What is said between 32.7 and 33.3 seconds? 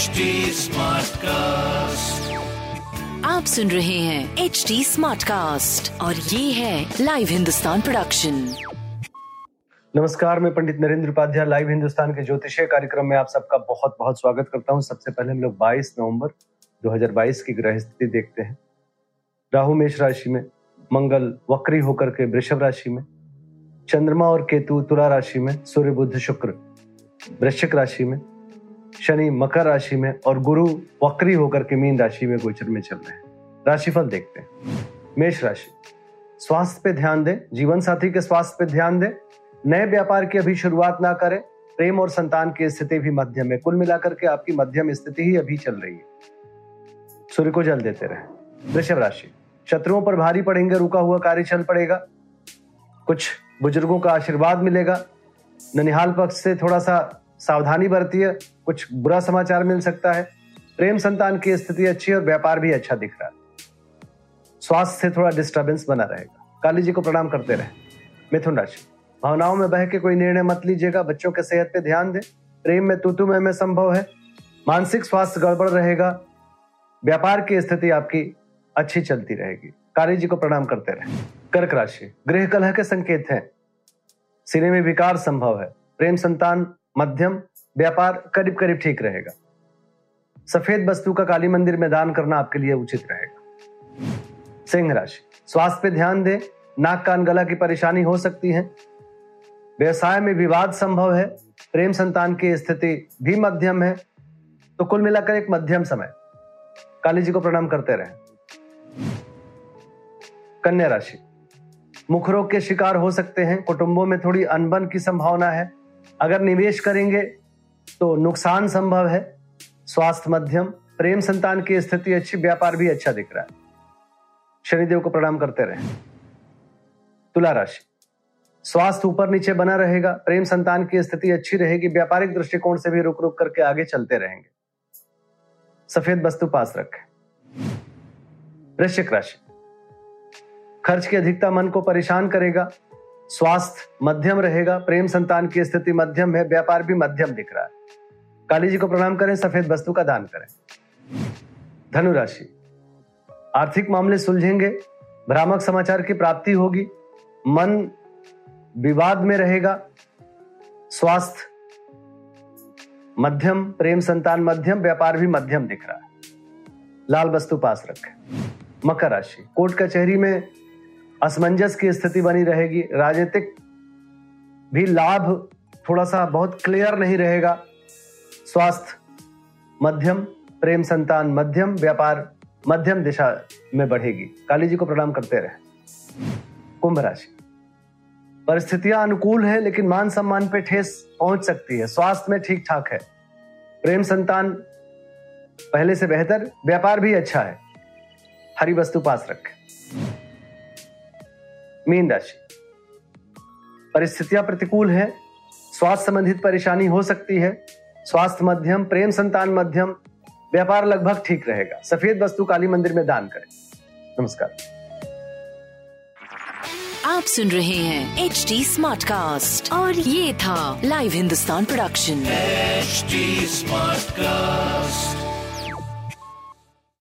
चल रहे हैं।